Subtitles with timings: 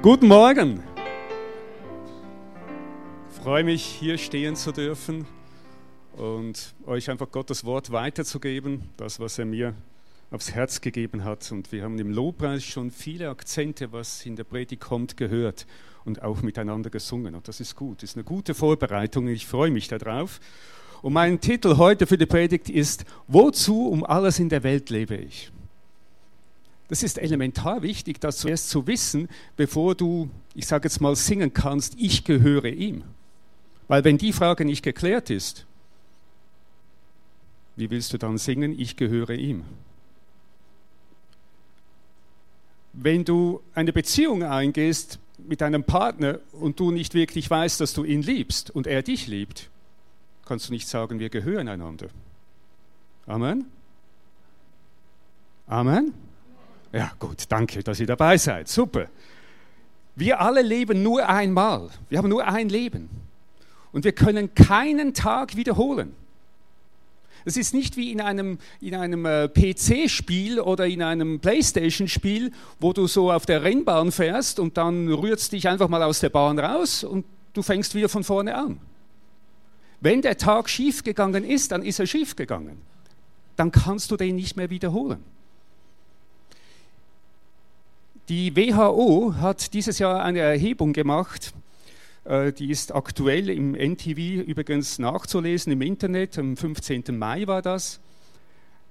[0.00, 0.80] Guten Morgen.
[3.32, 5.26] Ich freue mich, hier stehen zu dürfen
[6.16, 9.74] und euch einfach Gottes Wort weiterzugeben, das, was er mir
[10.30, 11.50] aufs Herz gegeben hat.
[11.50, 15.66] Und wir haben im Lobpreis schon viele Akzente, was in der Predigt kommt, gehört
[16.04, 17.34] und auch miteinander gesungen.
[17.34, 19.26] Und das ist gut, das ist eine gute Vorbereitung.
[19.26, 20.38] Ich freue mich darauf.
[21.02, 25.16] Und mein Titel heute für die Predigt ist, Wozu um alles in der Welt lebe
[25.16, 25.50] ich?
[26.88, 31.52] Das ist elementar wichtig, das zuerst zu wissen, bevor du, ich sage jetzt mal, singen
[31.52, 33.04] kannst, ich gehöre ihm.
[33.88, 35.66] Weil wenn die Frage nicht geklärt ist,
[37.76, 39.64] wie willst du dann singen, ich gehöre ihm?
[42.92, 48.02] Wenn du eine Beziehung eingehst mit einem Partner und du nicht wirklich weißt, dass du
[48.02, 49.70] ihn liebst und er dich liebt,
[50.46, 52.08] kannst du nicht sagen, wir gehören einander.
[53.26, 53.66] Amen?
[55.66, 56.14] Amen?
[56.92, 58.68] Ja, gut, danke, dass ihr dabei seid.
[58.68, 59.08] Super.
[60.16, 61.90] Wir alle leben nur einmal.
[62.08, 63.08] Wir haben nur ein Leben.
[63.92, 66.14] Und wir können keinen Tag wiederholen.
[67.44, 72.92] Es ist nicht wie in einem, in einem äh, PC-Spiel oder in einem Playstation-Spiel, wo
[72.92, 76.58] du so auf der Rennbahn fährst und dann rührst dich einfach mal aus der Bahn
[76.58, 78.80] raus und du fängst wieder von vorne an.
[80.00, 82.78] Wenn der Tag schiefgegangen ist, dann ist er schiefgegangen.
[83.56, 85.24] Dann kannst du den nicht mehr wiederholen.
[88.28, 91.54] Die WHO hat dieses Jahr eine Erhebung gemacht,
[92.24, 97.04] äh, die ist aktuell im NTV übrigens nachzulesen im Internet, am 15.
[97.16, 98.00] Mai war das,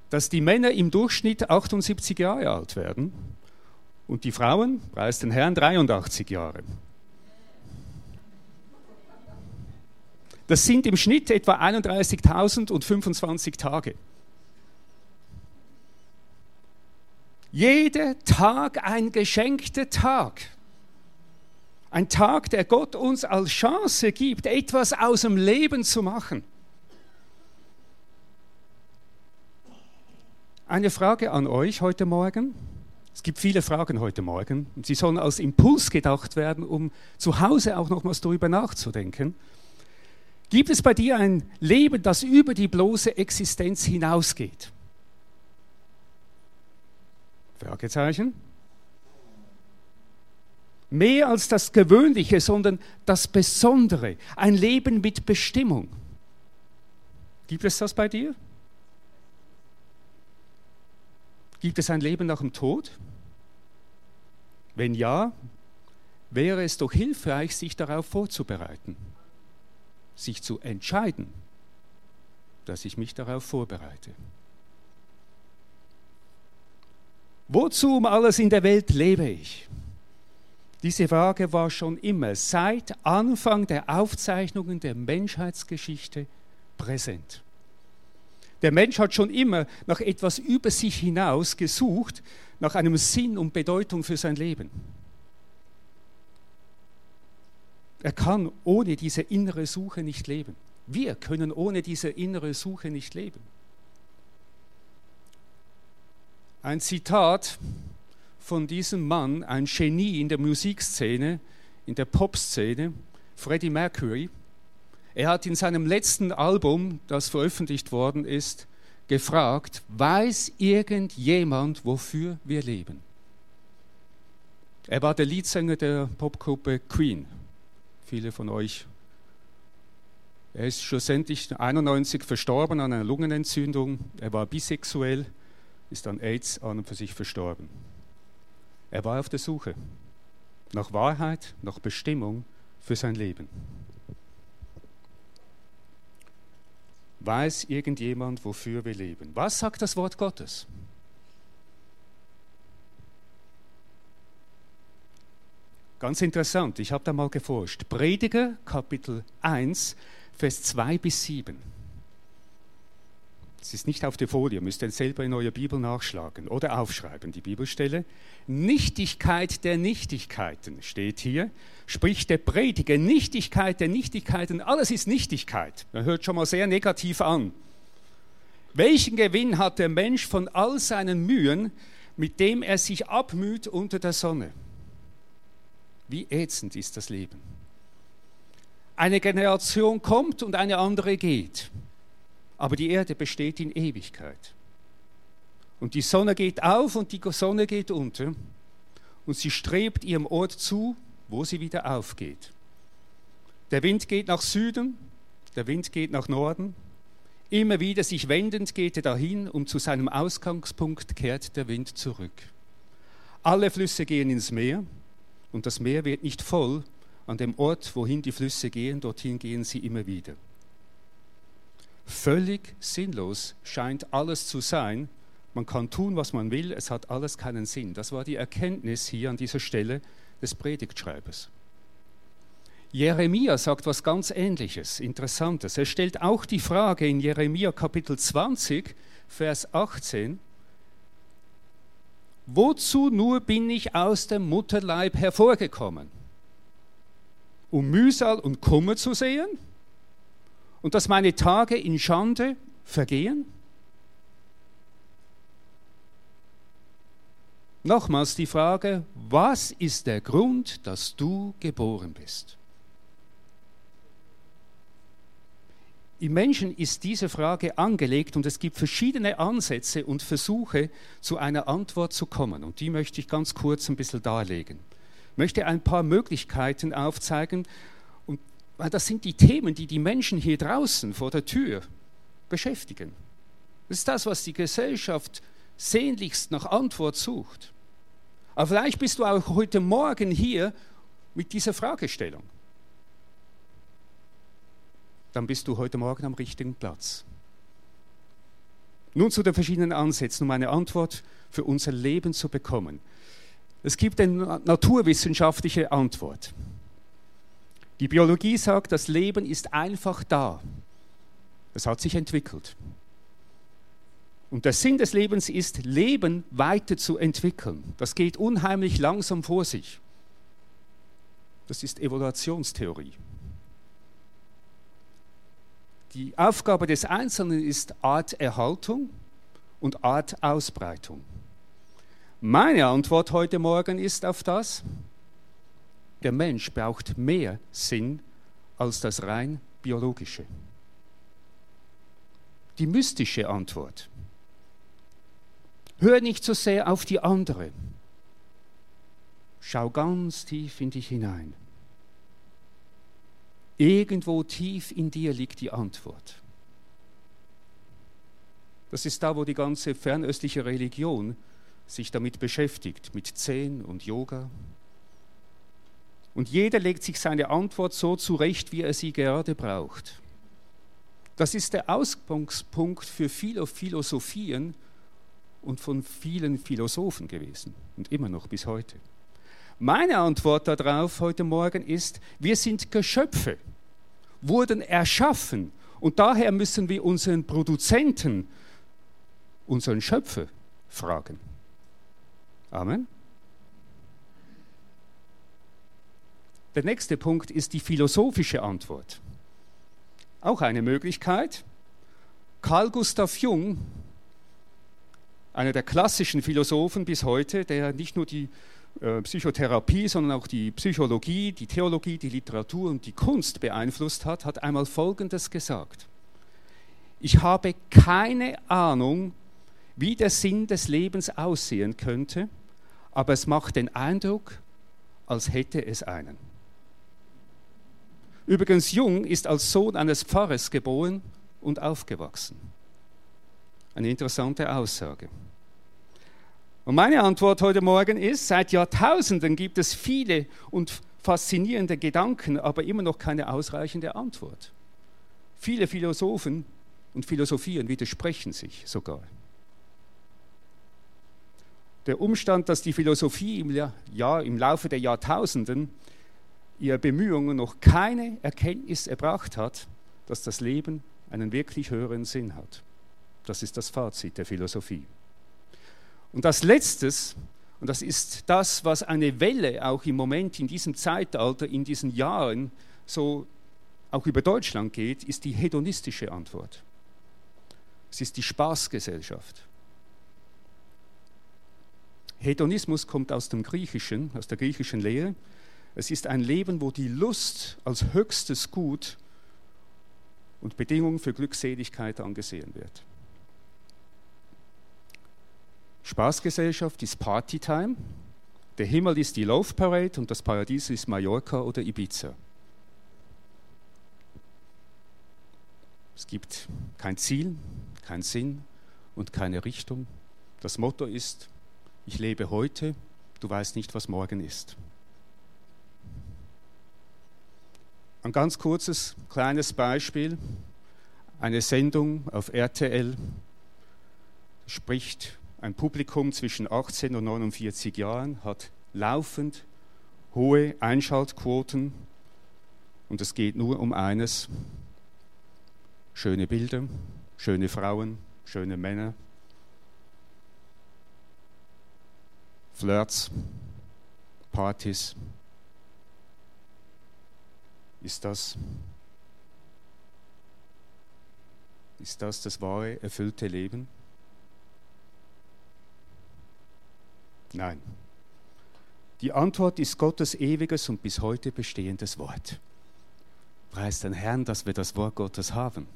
[0.09, 3.13] dass die Männer im Durchschnitt 78 Jahre alt werden
[4.07, 6.63] und die Frauen, preis den Herrn, 83 Jahre.
[10.47, 13.93] Das sind im Schnitt etwa 31.025 Tage.
[17.51, 20.41] Jeder Tag ein geschenkter Tag.
[21.89, 26.43] Ein Tag, der Gott uns als Chance gibt, etwas aus dem Leben zu machen.
[30.67, 32.53] Eine Frage an euch heute Morgen.
[33.13, 37.39] Es gibt viele Fragen heute Morgen und sie sollen als Impuls gedacht werden, um zu
[37.39, 39.33] Hause auch nochmals darüber nachzudenken.
[40.49, 44.71] Gibt es bei dir ein Leben, das über die bloße Existenz hinausgeht?
[47.57, 48.33] Fragezeichen.
[50.89, 54.15] Mehr als das Gewöhnliche, sondern das Besondere.
[54.35, 55.89] Ein Leben mit Bestimmung.
[57.47, 58.33] Gibt es das bei dir?
[61.59, 62.91] Gibt es ein Leben nach dem Tod?
[64.75, 65.31] Wenn ja,
[66.29, 68.95] wäre es doch hilfreich, sich darauf vorzubereiten,
[70.15, 71.27] sich zu entscheiden,
[72.65, 74.11] dass ich mich darauf vorbereite.
[77.47, 79.67] Wozu um alles in der Welt lebe ich?
[80.83, 86.27] Diese Frage war schon immer seit Anfang der Aufzeichnungen der Menschheitsgeschichte
[86.77, 87.41] präsent.
[88.61, 92.21] Der Mensch hat schon immer nach etwas über sich hinaus gesucht,
[92.59, 94.69] nach einem Sinn und Bedeutung für sein Leben.
[98.03, 100.55] Er kann ohne diese innere Suche nicht leben.
[100.85, 103.39] Wir können ohne diese innere Suche nicht leben.
[106.63, 107.59] Ein Zitat
[108.39, 111.39] von diesem Mann, ein Genie in der Musikszene,
[111.85, 112.93] in der Popszene,
[113.35, 114.29] Freddie Mercury.
[115.13, 118.67] Er hat in seinem letzten Album, das veröffentlicht worden ist,
[119.07, 123.01] gefragt, weiß irgendjemand, wofür wir leben?
[124.87, 127.25] Er war der Leadsänger der Popgruppe Queen.
[128.05, 128.85] Viele von euch.
[130.53, 133.99] Er ist schlussendlich 91 verstorben an einer Lungenentzündung.
[134.19, 135.25] Er war bisexuell
[135.89, 137.69] ist an AIDS an und für sich verstorben.
[138.91, 139.75] Er war auf der Suche
[140.73, 142.43] nach Wahrheit, nach Bestimmung
[142.81, 143.47] für sein Leben.
[147.19, 149.31] Weiß irgendjemand, wofür wir leben?
[149.33, 150.67] Was sagt das Wort Gottes?
[155.99, 157.89] Ganz interessant, ich habe da mal geforscht.
[157.89, 159.95] Prediger Kapitel 1,
[160.37, 161.57] Vers 2 bis 7.
[163.67, 167.33] Es ist nicht auf der Folie, müsst ihr selber in eurer Bibel nachschlagen oder aufschreiben,
[167.33, 168.05] die Bibelstelle.
[168.47, 171.51] Nichtigkeit der Nichtigkeiten steht hier,
[171.85, 175.85] spricht der Prediger, Nichtigkeit der Nichtigkeiten, alles ist Nichtigkeit.
[175.91, 177.51] Man hört schon mal sehr negativ an.
[178.73, 181.73] Welchen Gewinn hat der Mensch von all seinen Mühen,
[182.15, 184.53] mit dem er sich abmüht unter der Sonne?
[186.07, 187.41] Wie ätzend ist das Leben.
[188.95, 191.69] Eine Generation kommt und eine andere geht
[192.57, 194.53] aber die Erde besteht in Ewigkeit.
[195.79, 198.33] Und die Sonne geht auf und die Sonne geht unter.
[199.25, 200.95] und sie strebt ihrem Ort zu,
[201.27, 202.53] wo sie wieder aufgeht.
[203.71, 204.97] Der Wind geht nach Süden,
[205.57, 206.73] der Wind geht nach Norden.
[207.49, 212.31] Immer wieder sich wendend geht er dahin, um zu seinem Ausgangspunkt kehrt der Wind zurück.
[213.43, 214.83] Alle Flüsse gehen ins Meer
[215.51, 216.83] und das Meer wird nicht voll.
[217.25, 220.35] An dem Ort, wohin die Flüsse gehen, dorthin gehen sie immer wieder.
[222.07, 225.09] Völlig sinnlos scheint alles zu sein.
[225.53, 227.93] Man kann tun, was man will, es hat alles keinen Sinn.
[227.93, 230.01] Das war die Erkenntnis hier an dieser Stelle
[230.41, 231.49] des Predigtschreibers.
[232.93, 235.77] Jeremia sagt was ganz Ähnliches, Interessantes.
[235.77, 238.95] Er stellt auch die Frage in Jeremia Kapitel 20,
[239.27, 240.39] Vers 18,
[242.45, 246.07] Wozu nur bin ich aus dem Mutterleib hervorgekommen?
[247.69, 249.59] Um Mühsal und Kummer zu sehen?
[250.87, 252.55] Und dass meine Tage in Schande
[252.85, 253.43] vergehen?
[257.83, 262.55] Nochmals die Frage, was ist der Grund, dass du geboren bist?
[266.21, 270.89] Im Menschen ist diese Frage angelegt und es gibt verschiedene Ansätze und Versuche,
[271.19, 272.63] zu einer Antwort zu kommen.
[272.63, 274.79] Und die möchte ich ganz kurz ein bisschen darlegen.
[275.33, 277.67] Ich möchte ein paar Möglichkeiten aufzeigen,
[278.77, 281.81] weil das sind die Themen, die die Menschen hier draußen vor der Tür
[282.49, 283.11] beschäftigen.
[283.89, 285.41] Das ist das, was die Gesellschaft
[285.77, 287.73] sehnlichst nach Antwort sucht.
[288.55, 290.73] Aber vielleicht bist du auch heute Morgen hier
[291.35, 292.43] mit dieser Fragestellung
[295.37, 297.23] dann bist du heute Morgen am richtigen Platz.
[299.13, 302.99] Nun zu den verschiedenen Ansätzen, um eine Antwort für unser Leben zu bekommen.
[303.83, 306.55] Es gibt eine naturwissenschaftliche Antwort.
[307.99, 310.61] Die Biologie sagt, das Leben ist einfach da.
[311.73, 312.75] Es hat sich entwickelt.
[314.49, 317.83] Und der Sinn des Lebens ist, Leben weiter zu entwickeln.
[317.97, 319.99] Das geht unheimlich langsam vor sich.
[321.67, 323.13] Das ist Evolutionstheorie.
[326.13, 329.09] Die Aufgabe des Einzelnen ist Arterhaltung
[329.81, 331.21] und Artausbreitung.
[332.39, 334.83] Meine Antwort heute Morgen ist auf das,
[336.23, 338.21] der Mensch braucht mehr Sinn
[338.77, 340.45] als das rein biologische.
[342.79, 344.09] Die mystische Antwort.
[345.99, 347.71] Hör nicht so sehr auf die andere.
[349.59, 351.53] Schau ganz tief in dich hinein.
[353.77, 356.41] Irgendwo tief in dir liegt die Antwort.
[358.91, 361.35] Das ist da, wo die ganze fernöstliche Religion
[361.85, 364.49] sich damit beschäftigt, mit Zen und Yoga.
[366.37, 370.21] Und jeder legt sich seine Antwort so zurecht, wie er sie gerade braucht.
[371.35, 374.75] Das ist der Ausgangspunkt für viele Philosophien
[375.63, 378.97] und von vielen Philosophen gewesen und immer noch bis heute.
[379.79, 383.57] Meine Antwort darauf heute Morgen ist, wir sind Geschöpfe,
[384.39, 388.47] wurden erschaffen und daher müssen wir unseren Produzenten,
[389.65, 390.45] unseren Schöpfer
[390.87, 391.39] fragen.
[392.69, 393.07] Amen.
[396.75, 399.19] Der nächste Punkt ist die philosophische Antwort.
[400.41, 401.63] Auch eine Möglichkeit.
[402.61, 403.77] Carl Gustav Jung,
[405.53, 408.49] einer der klassischen Philosophen bis heute, der nicht nur die
[409.01, 414.45] äh, Psychotherapie, sondern auch die Psychologie, die Theologie, die Literatur und die Kunst beeinflusst hat,
[414.45, 416.07] hat einmal Folgendes gesagt.
[417.19, 419.33] Ich habe keine Ahnung,
[419.95, 422.49] wie der Sinn des Lebens aussehen könnte,
[423.11, 424.59] aber es macht den Eindruck,
[425.25, 426.37] als hätte es einen.
[428.47, 431.21] Übrigens, Jung ist als Sohn eines Pfarrers geboren
[431.61, 432.55] und aufgewachsen.
[433.93, 435.27] Eine interessante Aussage.
[436.85, 442.83] Und meine Antwort heute Morgen ist, seit Jahrtausenden gibt es viele und faszinierende Gedanken, aber
[442.83, 444.71] immer noch keine ausreichende Antwort.
[445.57, 446.63] Viele Philosophen
[447.13, 449.21] und Philosophien widersprechen sich sogar.
[452.05, 455.89] Der Umstand, dass die Philosophie im, ja, im Laufe der Jahrtausenden
[456.79, 459.87] ihre Bemühungen noch keine Erkenntnis erbracht hat,
[460.27, 462.83] dass das Leben einen wirklich höheren Sinn hat.
[463.45, 465.03] Das ist das Fazit der Philosophie.
[466.33, 467.35] Und als letztes,
[467.79, 472.13] und das ist das, was eine Welle auch im Moment in diesem Zeitalter, in diesen
[472.13, 472.71] Jahren
[473.05, 473.47] so
[474.11, 476.83] auch über Deutschland geht, ist die hedonistische Antwort.
[478.11, 479.63] Es ist die Spaßgesellschaft.
[482.39, 485.33] Hedonismus kommt aus dem Griechischen, aus der griechischen Lehre.
[485.97, 489.17] Es ist ein Leben, wo die Lust als höchstes Gut
[490.61, 493.03] und Bedingung für Glückseligkeit angesehen wird.
[496.03, 497.95] Spaßgesellschaft ist Partytime.
[498.77, 502.35] Der Himmel ist die Love Parade und das Paradies ist Mallorca oder Ibiza.
[506.15, 507.55] Es gibt kein Ziel,
[508.03, 508.61] keinen Sinn
[509.15, 510.05] und keine Richtung.
[510.59, 511.49] Das Motto ist,
[512.05, 512.93] ich lebe heute,
[513.39, 514.77] du weißt nicht, was morgen ist.
[518.27, 520.37] Ein ganz kurzes, kleines Beispiel.
[521.39, 523.15] Eine Sendung auf RTL
[524.65, 529.63] spricht ein Publikum zwischen 18 und 49 Jahren, hat laufend
[530.35, 531.93] hohe Einschaltquoten.
[533.07, 534.49] Und es geht nur um eines,
[536.13, 536.83] schöne Bilder,
[537.37, 539.13] schöne Frauen, schöne Männer,
[542.73, 543.31] Flirts,
[544.51, 545.15] Partys,
[548.01, 548.57] ist das,
[551.99, 553.87] ist das das wahre, erfüllte Leben?
[557.53, 557.81] Nein.
[559.21, 562.59] Die Antwort ist Gottes ewiges und bis heute bestehendes Wort.
[563.71, 565.87] Preis den Herrn, dass wir das Wort Gottes haben.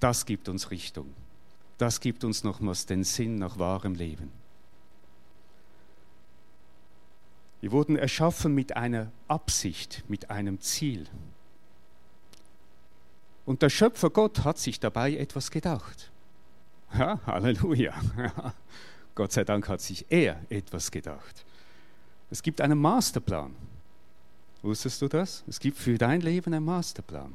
[0.00, 1.12] Das gibt uns Richtung.
[1.78, 4.30] Das gibt uns nochmals den Sinn nach wahrem Leben.
[7.60, 11.06] Wir wurden erschaffen mit einer Absicht, mit einem Ziel.
[13.44, 16.10] Und der Schöpfer Gott hat sich dabei etwas gedacht.
[16.96, 17.94] Ja, Halleluja.
[19.14, 21.44] Gott sei Dank hat sich er etwas gedacht.
[22.30, 23.54] Es gibt einen Masterplan.
[24.62, 25.44] Wusstest du das?
[25.48, 27.32] Es gibt für dein Leben einen Masterplan.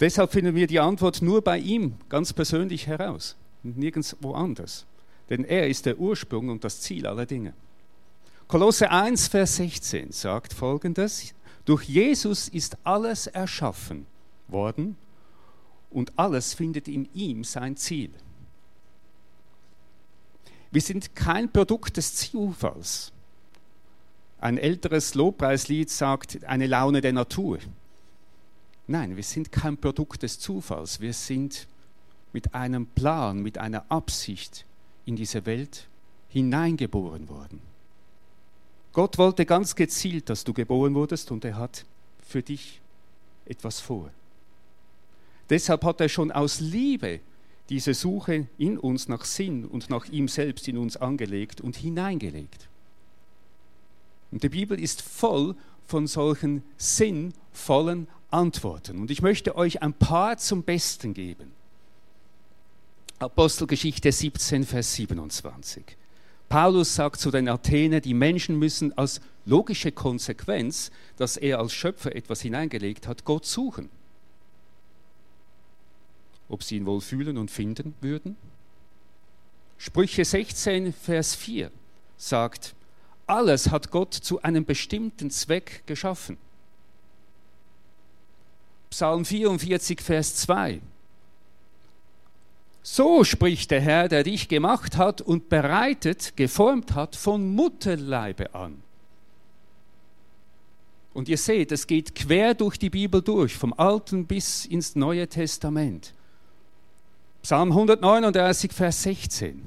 [0.00, 4.86] Deshalb finden wir die Antwort nur bei ihm ganz persönlich heraus, nirgends woanders.
[5.28, 7.52] Denn er ist der Ursprung und das Ziel aller Dinge.
[8.50, 11.34] Kolosse 1, Vers 16 sagt folgendes:
[11.66, 14.06] Durch Jesus ist alles erschaffen
[14.48, 14.96] worden
[15.88, 18.10] und alles findet in ihm sein Ziel.
[20.72, 23.12] Wir sind kein Produkt des Zufalls.
[24.40, 27.60] Ein älteres Lobpreislied sagt eine Laune der Natur.
[28.88, 30.98] Nein, wir sind kein Produkt des Zufalls.
[30.98, 31.68] Wir sind
[32.32, 34.66] mit einem Plan, mit einer Absicht
[35.04, 35.86] in diese Welt
[36.30, 37.69] hineingeboren worden.
[38.92, 41.84] Gott wollte ganz gezielt, dass du geboren wurdest und er hat
[42.26, 42.80] für dich
[43.46, 44.10] etwas vor.
[45.48, 47.20] Deshalb hat er schon aus Liebe
[47.68, 52.68] diese Suche in uns nach Sinn und nach ihm selbst in uns angelegt und hineingelegt.
[54.32, 55.54] Und die Bibel ist voll
[55.86, 58.98] von solchen sinnvollen Antworten.
[58.98, 61.52] Und ich möchte euch ein paar zum Besten geben.
[63.18, 65.84] Apostelgeschichte 17, Vers 27.
[66.50, 72.14] Paulus sagt zu den Athenen, die Menschen müssen als logische Konsequenz, dass er als Schöpfer
[72.16, 73.88] etwas hineingelegt hat, Gott suchen.
[76.48, 78.36] Ob sie ihn wohl fühlen und finden würden?
[79.78, 81.70] Sprüche 16, Vers 4
[82.16, 82.74] sagt,
[83.28, 86.36] alles hat Gott zu einem bestimmten Zweck geschaffen.
[88.90, 90.80] Psalm 44, Vers 2
[92.82, 98.82] so spricht der Herr, der dich gemacht hat und bereitet, geformt hat von Mutterleibe an.
[101.12, 105.28] Und ihr seht, es geht quer durch die Bibel durch, vom Alten bis ins Neue
[105.28, 106.14] Testament.
[107.42, 109.60] Psalm 139, Vers 16.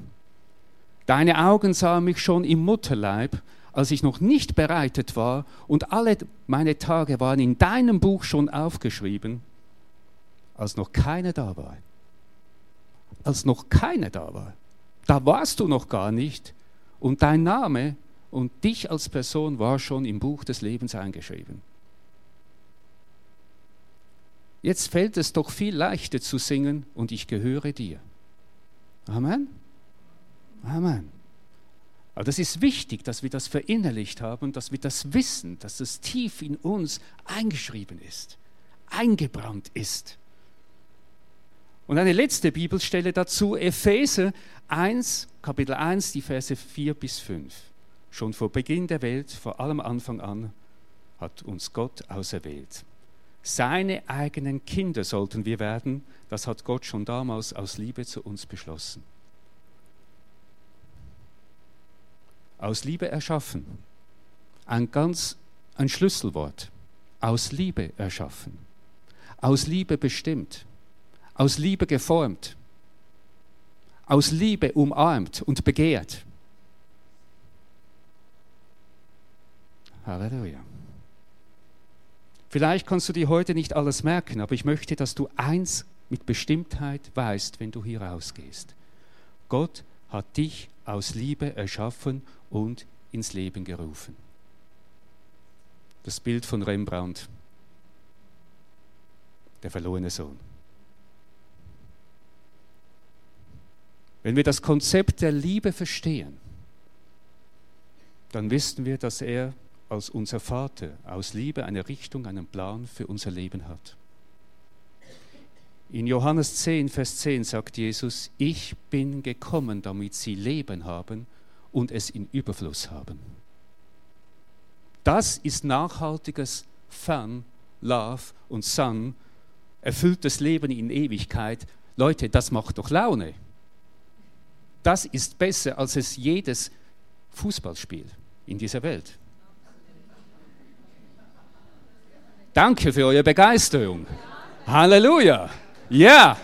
[1.06, 3.42] Deine Augen sahen mich schon im Mutterleib,
[3.72, 6.16] als ich noch nicht bereitet war, und alle
[6.46, 9.42] meine Tage waren in deinem Buch schon aufgeschrieben,
[10.56, 11.76] als noch keiner da war
[13.24, 14.54] als noch keiner da war.
[15.06, 16.54] Da warst du noch gar nicht
[17.00, 17.96] und dein Name
[18.30, 21.62] und dich als Person war schon im Buch des Lebens eingeschrieben.
[24.62, 28.00] Jetzt fällt es doch viel leichter zu singen und ich gehöre dir.
[29.06, 29.48] Amen.
[30.62, 31.10] Amen.
[32.14, 36.00] Aber das ist wichtig, dass wir das verinnerlicht haben, dass wir das wissen, dass das
[36.00, 38.38] tief in uns eingeschrieben ist,
[38.86, 40.16] eingebrannt ist.
[41.86, 44.32] Und eine letzte Bibelstelle dazu, Epheser
[44.68, 47.54] 1, Kapitel 1, die Verse 4 bis 5.
[48.10, 50.52] Schon vor Beginn der Welt, vor allem Anfang an,
[51.20, 52.84] hat uns Gott auserwählt.
[53.42, 58.46] Seine eigenen Kinder sollten wir werden, das hat Gott schon damals aus Liebe zu uns
[58.46, 59.02] beschlossen.
[62.56, 63.66] Aus Liebe erschaffen.
[64.64, 65.36] Ein ganz
[65.74, 66.70] ein Schlüsselwort.
[67.20, 68.56] Aus Liebe erschaffen.
[69.38, 70.64] Aus Liebe bestimmt
[71.34, 72.56] aus Liebe geformt,
[74.06, 76.24] aus Liebe umarmt und begehrt.
[80.06, 80.60] Halleluja.
[82.50, 86.26] Vielleicht kannst du dir heute nicht alles merken, aber ich möchte, dass du eins mit
[86.26, 88.74] Bestimmtheit weißt, wenn du hier rausgehst.
[89.48, 94.14] Gott hat dich aus Liebe erschaffen und ins Leben gerufen.
[96.04, 97.28] Das Bild von Rembrandt,
[99.62, 100.38] der verlorene Sohn.
[104.24, 106.38] Wenn wir das Konzept der Liebe verstehen,
[108.32, 109.52] dann wissen wir, dass er
[109.90, 113.96] als unser Vater aus Liebe eine Richtung, einen Plan für unser Leben hat.
[115.90, 121.26] In Johannes 10, Vers 10 sagt Jesus, ich bin gekommen, damit sie Leben haben
[121.70, 123.20] und es in Überfluss haben.
[125.04, 127.44] Das ist nachhaltiges Fun,
[127.82, 129.14] Love und Sun,
[129.82, 131.66] erfülltes Leben in Ewigkeit.
[131.96, 133.34] Leute, das macht doch Laune.
[134.84, 136.70] Das ist besser als es jedes
[137.30, 138.04] Fußballspiel
[138.46, 139.18] in dieser Welt.
[142.52, 144.06] Danke für eure Begeisterung.
[144.66, 145.48] Halleluja.
[145.88, 146.36] Ja.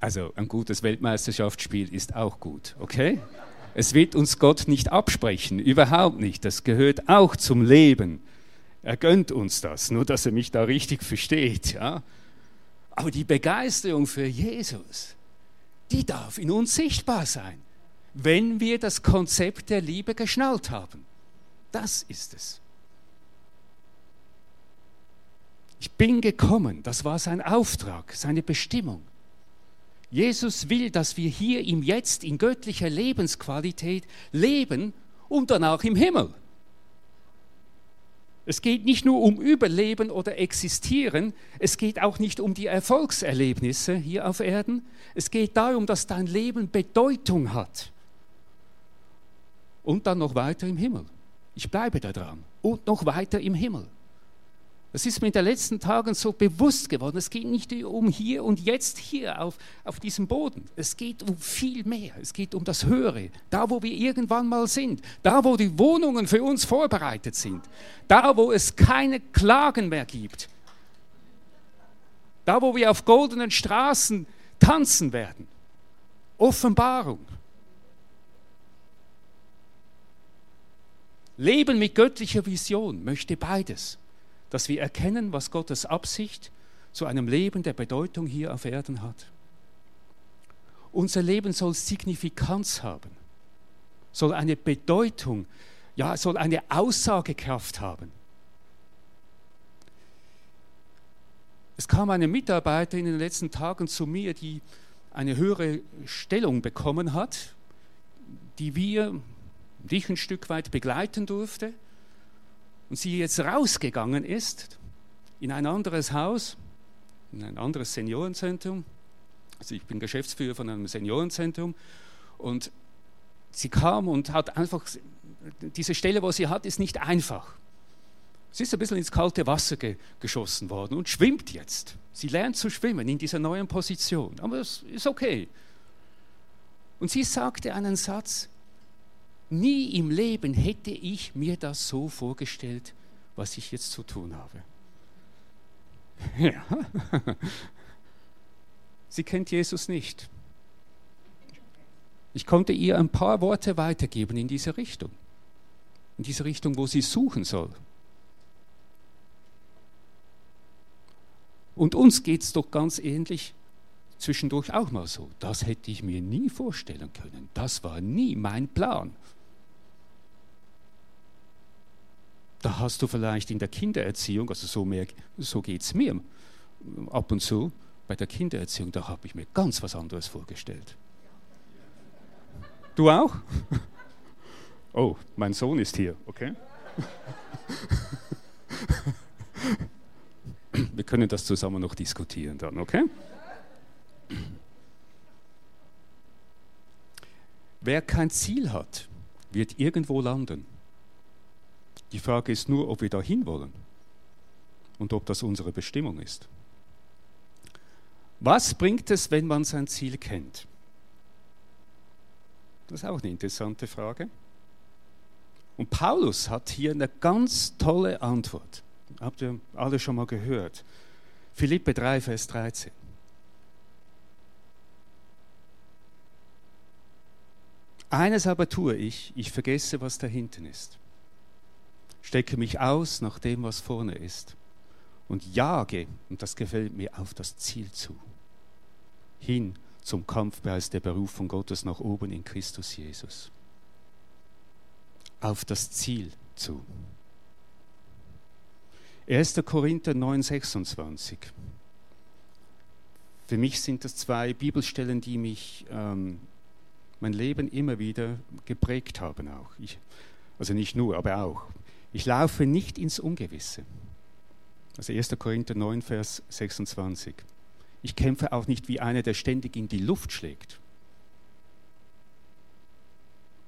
[0.00, 3.20] Also ein gutes Weltmeisterschaftsspiel ist auch gut, okay?
[3.74, 6.44] Es wird uns Gott nicht absprechen, überhaupt nicht.
[6.44, 8.20] Das gehört auch zum Leben.
[8.82, 12.02] Er gönnt uns das, nur dass er mich da richtig versteht, ja?
[12.96, 15.14] Aber die Begeisterung für Jesus,
[15.90, 17.60] die darf in uns sichtbar sein,
[18.14, 21.04] wenn wir das Konzept der Liebe geschnallt haben.
[21.72, 22.60] Das ist es.
[25.80, 29.02] Ich bin gekommen, das war sein Auftrag, seine Bestimmung.
[30.10, 34.92] Jesus will, dass wir hier im Jetzt in göttlicher Lebensqualität leben
[35.28, 36.32] und danach im Himmel.
[38.46, 43.94] Es geht nicht nur um Überleben oder Existieren, es geht auch nicht um die Erfolgserlebnisse
[43.94, 44.84] hier auf Erden,
[45.14, 47.90] es geht darum, dass dein Leben Bedeutung hat.
[49.82, 51.04] Und dann noch weiter im Himmel.
[51.54, 52.42] Ich bleibe da dran.
[52.62, 53.86] Und noch weiter im Himmel.
[54.94, 57.16] Das ist mir in den letzten Tagen so bewusst geworden.
[57.16, 60.66] Es geht nicht um hier und jetzt hier auf, auf diesem Boden.
[60.76, 62.12] Es geht um viel mehr.
[62.22, 63.30] Es geht um das Höhere.
[63.50, 65.02] Da, wo wir irgendwann mal sind.
[65.24, 67.62] Da, wo die Wohnungen für uns vorbereitet sind.
[68.06, 70.48] Da, wo es keine Klagen mehr gibt.
[72.44, 74.28] Da, wo wir auf goldenen Straßen
[74.60, 75.48] tanzen werden.
[76.38, 77.18] Offenbarung.
[81.36, 83.98] Leben mit göttlicher Vision möchte beides
[84.54, 86.52] dass wir erkennen, was Gottes Absicht
[86.92, 89.26] zu einem Leben der Bedeutung hier auf Erden hat.
[90.92, 93.10] Unser Leben soll Signifikanz haben,
[94.12, 95.46] soll eine Bedeutung,
[95.96, 98.12] ja, soll eine Aussagekraft haben.
[101.76, 104.60] Es kam eine Mitarbeiterin in den letzten Tagen zu mir, die
[105.12, 107.56] eine höhere Stellung bekommen hat,
[108.60, 109.20] die wir,
[109.80, 111.72] dich ein Stück weit begleiten durfte
[112.94, 114.78] und sie jetzt rausgegangen ist
[115.40, 116.56] in ein anderes Haus,
[117.32, 118.84] in ein anderes Seniorenzentrum,
[119.58, 121.74] also ich bin Geschäftsführer von einem Seniorenzentrum
[122.38, 122.70] und
[123.50, 124.86] sie kam und hat einfach,
[125.60, 127.54] diese Stelle, wo sie hat, ist nicht einfach.
[128.52, 131.96] Sie ist ein bisschen ins kalte Wasser ge geschossen worden und schwimmt jetzt.
[132.12, 135.48] Sie lernt zu schwimmen in dieser neuen Position, aber es ist okay.
[137.00, 138.48] Und sie sagte einen Satz,
[139.50, 142.94] Nie im Leben hätte ich mir das so vorgestellt,
[143.36, 144.62] was ich jetzt zu tun habe.
[146.38, 146.64] Ja.
[149.08, 150.28] Sie kennt Jesus nicht.
[152.32, 155.10] Ich konnte ihr ein paar Worte weitergeben in diese Richtung.
[156.18, 157.70] In diese Richtung, wo sie suchen soll.
[161.76, 163.54] Und uns geht es doch ganz ähnlich
[164.24, 165.30] zwischendurch auch mal so.
[165.38, 167.48] Das hätte ich mir nie vorstellen können.
[167.54, 169.14] Das war nie mein Plan.
[172.62, 174.90] Da hast du vielleicht in der Kindererziehung, also so,
[175.36, 176.18] so geht es mir
[177.10, 177.70] ab und zu,
[178.08, 180.96] bei der Kindererziehung, da habe ich mir ganz was anderes vorgestellt.
[182.94, 183.36] Du auch?
[184.96, 186.54] Oh, mein Sohn ist hier, okay?
[190.94, 193.02] Wir können das zusammen noch diskutieren dann, okay?
[197.84, 199.08] Wer kein Ziel hat,
[199.52, 200.64] wird irgendwo landen.
[202.12, 203.72] Die Frage ist nur, ob wir dahin wollen
[204.98, 206.48] und ob das unsere Bestimmung ist.
[208.40, 210.66] Was bringt es, wenn man sein Ziel kennt?
[212.86, 214.30] Das ist auch eine interessante Frage.
[215.76, 218.82] Und Paulus hat hier eine ganz tolle Antwort.
[219.20, 220.84] Habt ihr alle schon mal gehört?
[221.52, 223.03] Philippe 3, Vers 13.
[228.14, 230.98] Eines aber tue ich, ich vergesse, was da hinten ist
[232.24, 234.56] stecke mich aus nach dem, was vorne ist
[235.28, 238.16] und jage, und das gefällt mir, auf das Ziel zu,
[239.38, 243.52] hin zum Kampfpreis der Berufung Gottes nach oben in Christus Jesus.
[245.40, 246.82] Auf das Ziel zu.
[249.28, 249.60] 1.
[249.64, 251.38] Korinther 9, 26.
[253.46, 256.40] Für mich sind das zwei Bibelstellen, die mich ähm,
[257.20, 259.70] mein Leben immer wieder geprägt haben auch.
[259.78, 259.98] Ich,
[260.58, 261.66] also nicht nur, aber auch.
[262.12, 263.84] Ich laufe nicht ins Ungewisse.
[264.96, 265.36] Also 1.
[265.38, 267.34] Korinther 9, Vers 26.
[268.02, 270.78] Ich kämpfe auch nicht wie einer, der ständig in die Luft schlägt.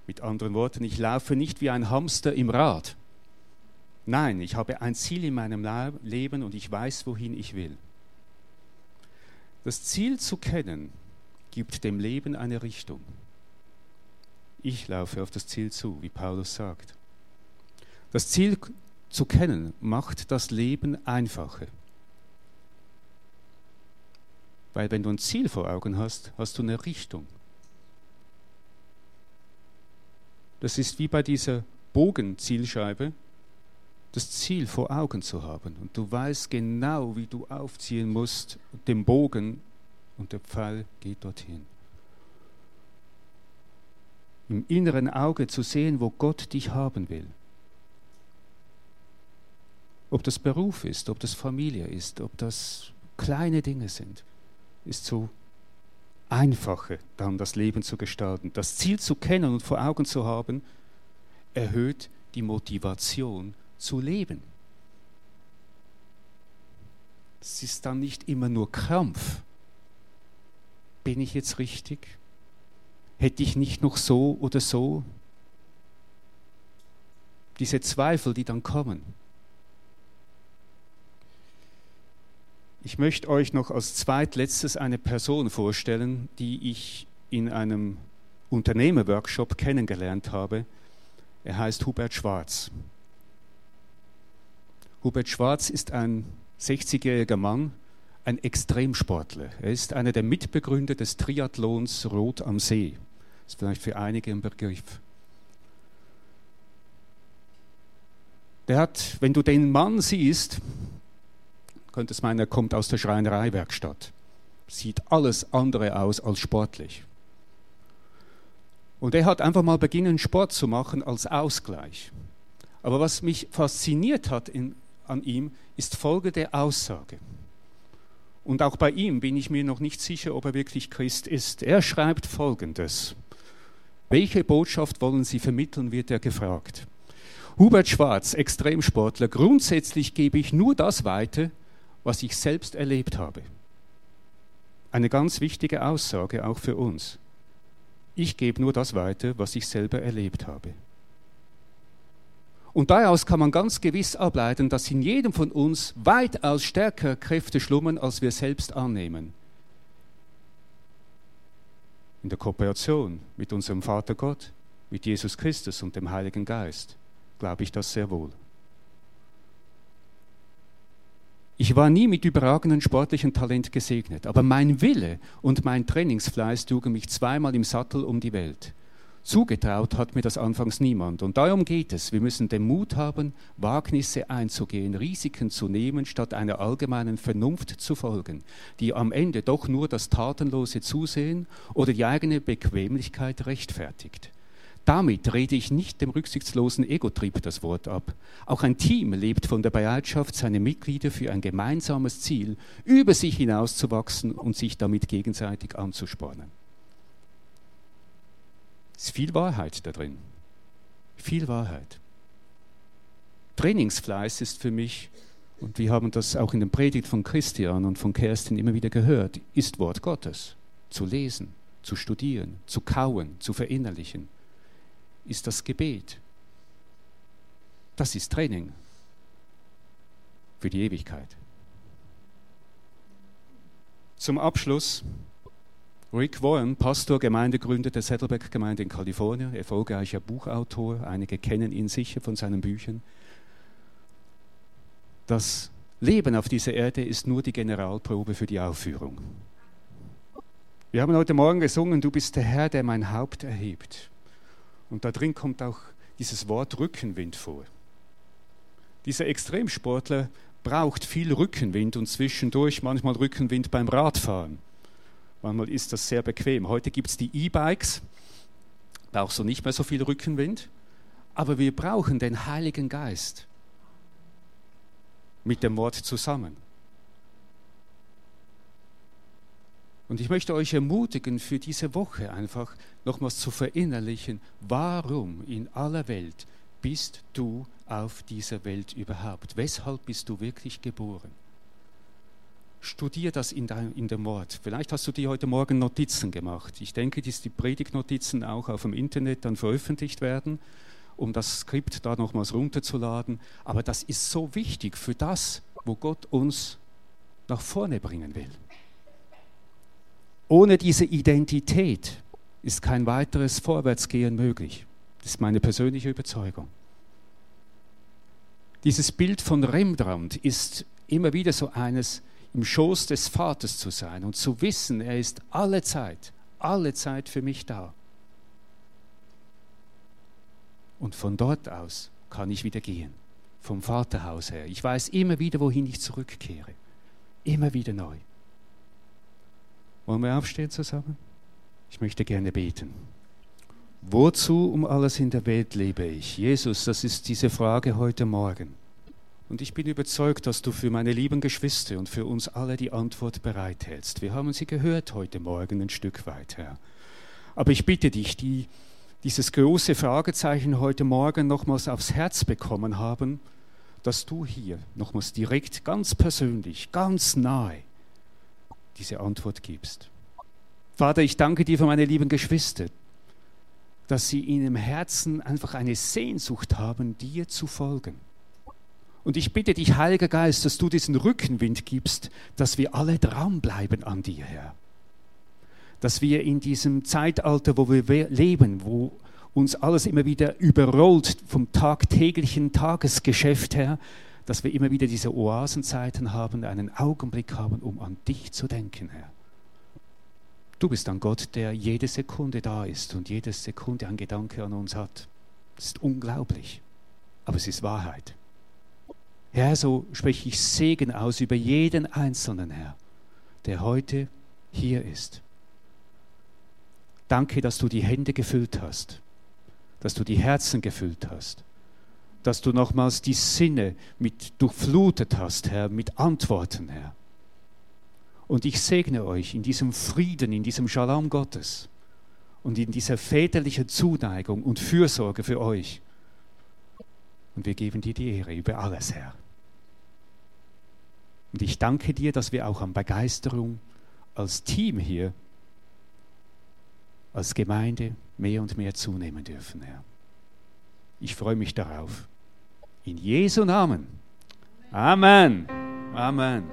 [0.06, 2.96] Mit anderen Worten, ich laufe nicht wie ein Hamster im Rad.
[4.04, 5.66] Nein, ich habe ein Ziel in meinem
[6.04, 7.76] Leben und ich weiß, wohin ich will.
[9.64, 10.92] Das Ziel zu kennen,
[11.50, 13.00] gibt dem Leben eine Richtung.
[14.62, 16.94] Ich laufe auf das Ziel zu, wie Paulus sagt.
[18.12, 18.58] Das Ziel
[19.10, 21.66] zu kennen macht das Leben einfacher.
[24.74, 27.26] Weil wenn du ein Ziel vor Augen hast, hast du eine Richtung.
[30.60, 33.12] Das ist wie bei dieser Bogenzielscheibe,
[34.12, 35.76] das Ziel vor Augen zu haben.
[35.80, 39.60] Und du weißt genau, wie du aufziehen musst, den Bogen,
[40.18, 41.66] und der Pfeil geht dorthin.
[44.56, 47.26] Im inneren Auge zu sehen, wo Gott dich haben will.
[50.08, 54.24] Ob das Beruf ist, ob das Familie ist, ob das kleine Dinge sind,
[54.86, 55.28] ist so
[56.30, 58.50] einfacher, dann das Leben zu gestalten.
[58.54, 60.62] Das Ziel zu kennen und vor Augen zu haben,
[61.52, 64.42] erhöht die Motivation zu leben.
[67.42, 69.42] Es ist dann nicht immer nur Krampf.
[71.04, 72.16] Bin ich jetzt richtig?
[73.18, 75.02] Hätte ich nicht noch so oder so?
[77.58, 79.02] Diese Zweifel, die dann kommen.
[82.84, 87.96] Ich möchte euch noch als zweitletztes eine Person vorstellen, die ich in einem
[88.50, 90.64] Unternehmerworkshop kennengelernt habe.
[91.42, 92.70] Er heißt Hubert Schwarz.
[95.02, 96.24] Hubert Schwarz ist ein
[96.60, 97.72] 60-jähriger Mann,
[98.26, 99.50] ein Extremsportler.
[99.62, 102.96] Er ist einer der Mitbegründer des Triathlons Rot am See.
[103.44, 104.82] Das ist vielleicht für einige ein Begriff.
[108.66, 110.58] Der hat, wenn du den Mann siehst,
[111.92, 114.12] könntest meinen, er kommt aus der Schreinereiwerkstatt.
[114.66, 117.04] Sieht alles andere aus als sportlich.
[118.98, 122.10] Und er hat einfach mal beginnen, Sport zu machen als Ausgleich.
[122.82, 124.74] Aber was mich fasziniert hat in,
[125.06, 127.18] an ihm, ist folgende Aussage.
[128.46, 131.64] Und auch bei ihm bin ich mir noch nicht sicher, ob er wirklich Christ ist.
[131.64, 133.16] Er schreibt Folgendes.
[134.08, 136.86] Welche Botschaft wollen Sie vermitteln, wird er gefragt.
[137.58, 141.50] Hubert Schwarz, Extremsportler, grundsätzlich gebe ich nur das weiter,
[142.04, 143.42] was ich selbst erlebt habe.
[144.92, 147.18] Eine ganz wichtige Aussage auch für uns.
[148.14, 150.72] Ich gebe nur das weiter, was ich selber erlebt habe.
[152.76, 157.58] Und daraus kann man ganz gewiss ableiten, dass in jedem von uns weitaus stärker Kräfte
[157.58, 159.32] schlummern, als wir selbst annehmen.
[162.22, 164.52] In der Kooperation mit unserem Vater Gott,
[164.90, 166.98] mit Jesus Christus und dem Heiligen Geist
[167.38, 168.28] glaube ich das sehr wohl.
[171.56, 176.92] Ich war nie mit überragenden sportlichen Talent gesegnet, aber mein Wille und mein Trainingsfleiß trugen
[176.92, 178.74] mich zweimal im Sattel um die Welt.
[179.26, 181.20] Zugetraut hat mir das anfangs niemand.
[181.20, 182.12] Und darum geht es.
[182.12, 187.96] Wir müssen den Mut haben, Wagnisse einzugehen, Risiken zu nehmen, statt einer allgemeinen Vernunft zu
[187.96, 188.44] folgen,
[188.78, 194.30] die am Ende doch nur das tatenlose Zusehen oder die eigene Bequemlichkeit rechtfertigt.
[194.84, 198.14] Damit rede ich nicht dem rücksichtslosen Egotrieb das Wort ab.
[198.46, 203.38] Auch ein Team lebt von der Bereitschaft, seine Mitglieder für ein gemeinsames Ziel über sich
[203.38, 206.52] hinauszuwachsen und sich damit gegenseitig anzuspornen.
[208.96, 210.18] Es ist viel Wahrheit da drin.
[211.16, 212.00] Viel Wahrheit.
[213.56, 215.10] Trainingsfleiß ist für mich,
[215.60, 218.90] und wir haben das auch in der Predigt von Christian und von Kerstin immer wieder
[218.90, 220.56] gehört, ist Wort Gottes.
[220.90, 224.28] Zu lesen, zu studieren, zu kauen, zu verinnerlichen.
[225.24, 226.18] Ist das Gebet.
[227.96, 228.72] Das ist Training
[230.60, 231.28] für die Ewigkeit.
[234.16, 235.02] Zum Abschluss
[236.12, 242.36] Rick Warren, Pastor, Gemeindegründer der Saddleback-Gemeinde in Kalifornien, erfolgreicher Buchautor, einige kennen ihn sicher von
[242.36, 243.02] seinen Büchern.
[245.26, 249.18] Das Leben auf dieser Erde ist nur die Generalprobe für die Aufführung.
[250.92, 254.08] Wir haben heute Morgen gesungen, du bist der Herr, der mein Haupt erhebt.
[254.88, 255.80] Und da drin kommt auch
[256.20, 257.64] dieses Wort Rückenwind vor.
[259.06, 260.30] Dieser Extremsportler
[260.62, 264.58] braucht viel Rückenwind und zwischendurch manchmal Rückenwind beim Radfahren
[265.46, 266.66] Manchmal ist das sehr bequem.
[266.66, 268.02] Heute gibt es die E-Bikes,
[269.12, 270.68] brauchst du nicht mehr so viel Rückenwind,
[271.36, 273.46] aber wir brauchen den Heiligen Geist
[275.44, 276.56] mit dem Wort zusammen.
[280.08, 286.08] Und ich möchte euch ermutigen, für diese Woche einfach nochmals zu verinnerlichen, warum in aller
[286.08, 286.48] Welt
[286.82, 289.56] bist du auf dieser Welt überhaupt?
[289.56, 291.30] Weshalb bist du wirklich geboren?
[292.86, 294.60] Studier das in, dein, in dem Wort.
[294.62, 296.80] Vielleicht hast du dir heute Morgen Notizen gemacht.
[296.80, 300.60] Ich denke, dass die Predigtnotizen auch auf dem Internet dann veröffentlicht werden,
[301.16, 303.40] um das Skript da nochmals runterzuladen.
[303.64, 306.78] Aber das ist so wichtig für das, wo Gott uns
[307.48, 308.50] nach vorne bringen will.
[310.48, 312.22] Ohne diese Identität
[312.62, 314.86] ist kein weiteres Vorwärtsgehen möglich.
[315.18, 316.68] Das ist meine persönliche Überzeugung.
[318.84, 322.22] Dieses Bild von Rembrandt ist immer wieder so eines,
[322.56, 327.28] im Schoß des Vaters zu sein und zu wissen, er ist alle Zeit, alle Zeit
[327.28, 327.92] für mich da.
[330.98, 333.12] Und von dort aus kann ich wieder gehen,
[333.60, 334.64] vom Vaterhaus her.
[334.64, 336.72] Ich weiß immer wieder, wohin ich zurückkehre.
[337.44, 338.16] Immer wieder neu.
[340.06, 341.18] Wollen wir aufstehen zusammen?
[341.90, 342.94] Ich möchte gerne beten.
[344.00, 346.38] Wozu um alles in der Welt lebe ich?
[346.38, 348.85] Jesus, das ist diese Frage heute Morgen.
[349.48, 352.92] Und ich bin überzeugt, dass du für meine lieben Geschwister und für uns alle die
[352.92, 354.20] Antwort bereithältst.
[354.20, 356.78] Wir haben sie gehört heute Morgen ein Stück weit, Herr.
[357.54, 358.66] Aber ich bitte dich, die
[359.22, 363.40] dieses große Fragezeichen heute Morgen nochmals aufs Herz bekommen haben,
[364.02, 367.78] dass du hier nochmals direkt, ganz persönlich, ganz nahe
[368.98, 370.10] diese Antwort gibst.
[370.96, 372.86] Vater, ich danke dir für meine lieben Geschwister,
[374.08, 378.14] dass sie in ihrem Herzen einfach eine Sehnsucht haben, dir zu folgen.
[379.26, 384.04] Und ich bitte dich, Heiliger Geist, dass du diesen Rückenwind gibst, dass wir alle dranbleiben
[384.04, 384.72] an dir, Herr.
[386.00, 389.10] Dass wir in diesem Zeitalter, wo wir leben, wo
[389.52, 393.98] uns alles immer wieder überrollt vom tagtäglichen Tagesgeschäft her,
[394.44, 399.08] dass wir immer wieder diese Oasenzeiten haben, einen Augenblick haben, um an dich zu denken,
[399.08, 399.28] Herr.
[400.78, 404.72] Du bist ein Gott, der jede Sekunde da ist und jede Sekunde ein Gedanke an
[404.72, 405.26] uns hat.
[405.74, 406.80] Das ist unglaublich,
[407.44, 408.36] aber es ist Wahrheit.
[409.56, 412.96] Herr, so spreche ich Segen aus über jeden Einzelnen, Herr,
[413.64, 414.28] der heute
[414.70, 415.42] hier ist.
[417.28, 419.20] Danke, dass du die Hände gefüllt hast,
[420.00, 421.64] dass du die Herzen gefüllt hast
[422.46, 427.14] dass du nochmals die Sinne mit durchflutet hast, Herr, mit Antworten, Herr.
[428.46, 431.88] Und ich segne euch in diesem Frieden, in diesem Shalom Gottes
[432.62, 436.00] und in dieser väterlichen Zuneigung und Fürsorge für euch.
[437.56, 439.34] Und wir geben dir die Ehre über alles, Herr.
[441.56, 443.78] Und ich danke dir, dass wir auch an Begeisterung
[444.34, 445.32] als Team hier,
[447.32, 450.04] als Gemeinde mehr und mehr zunehmen dürfen, Herr.
[451.18, 452.28] Ich freue mich darauf.
[453.04, 454.06] In Jesu Namen.
[454.92, 455.66] Amen.
[456.14, 456.64] Amen.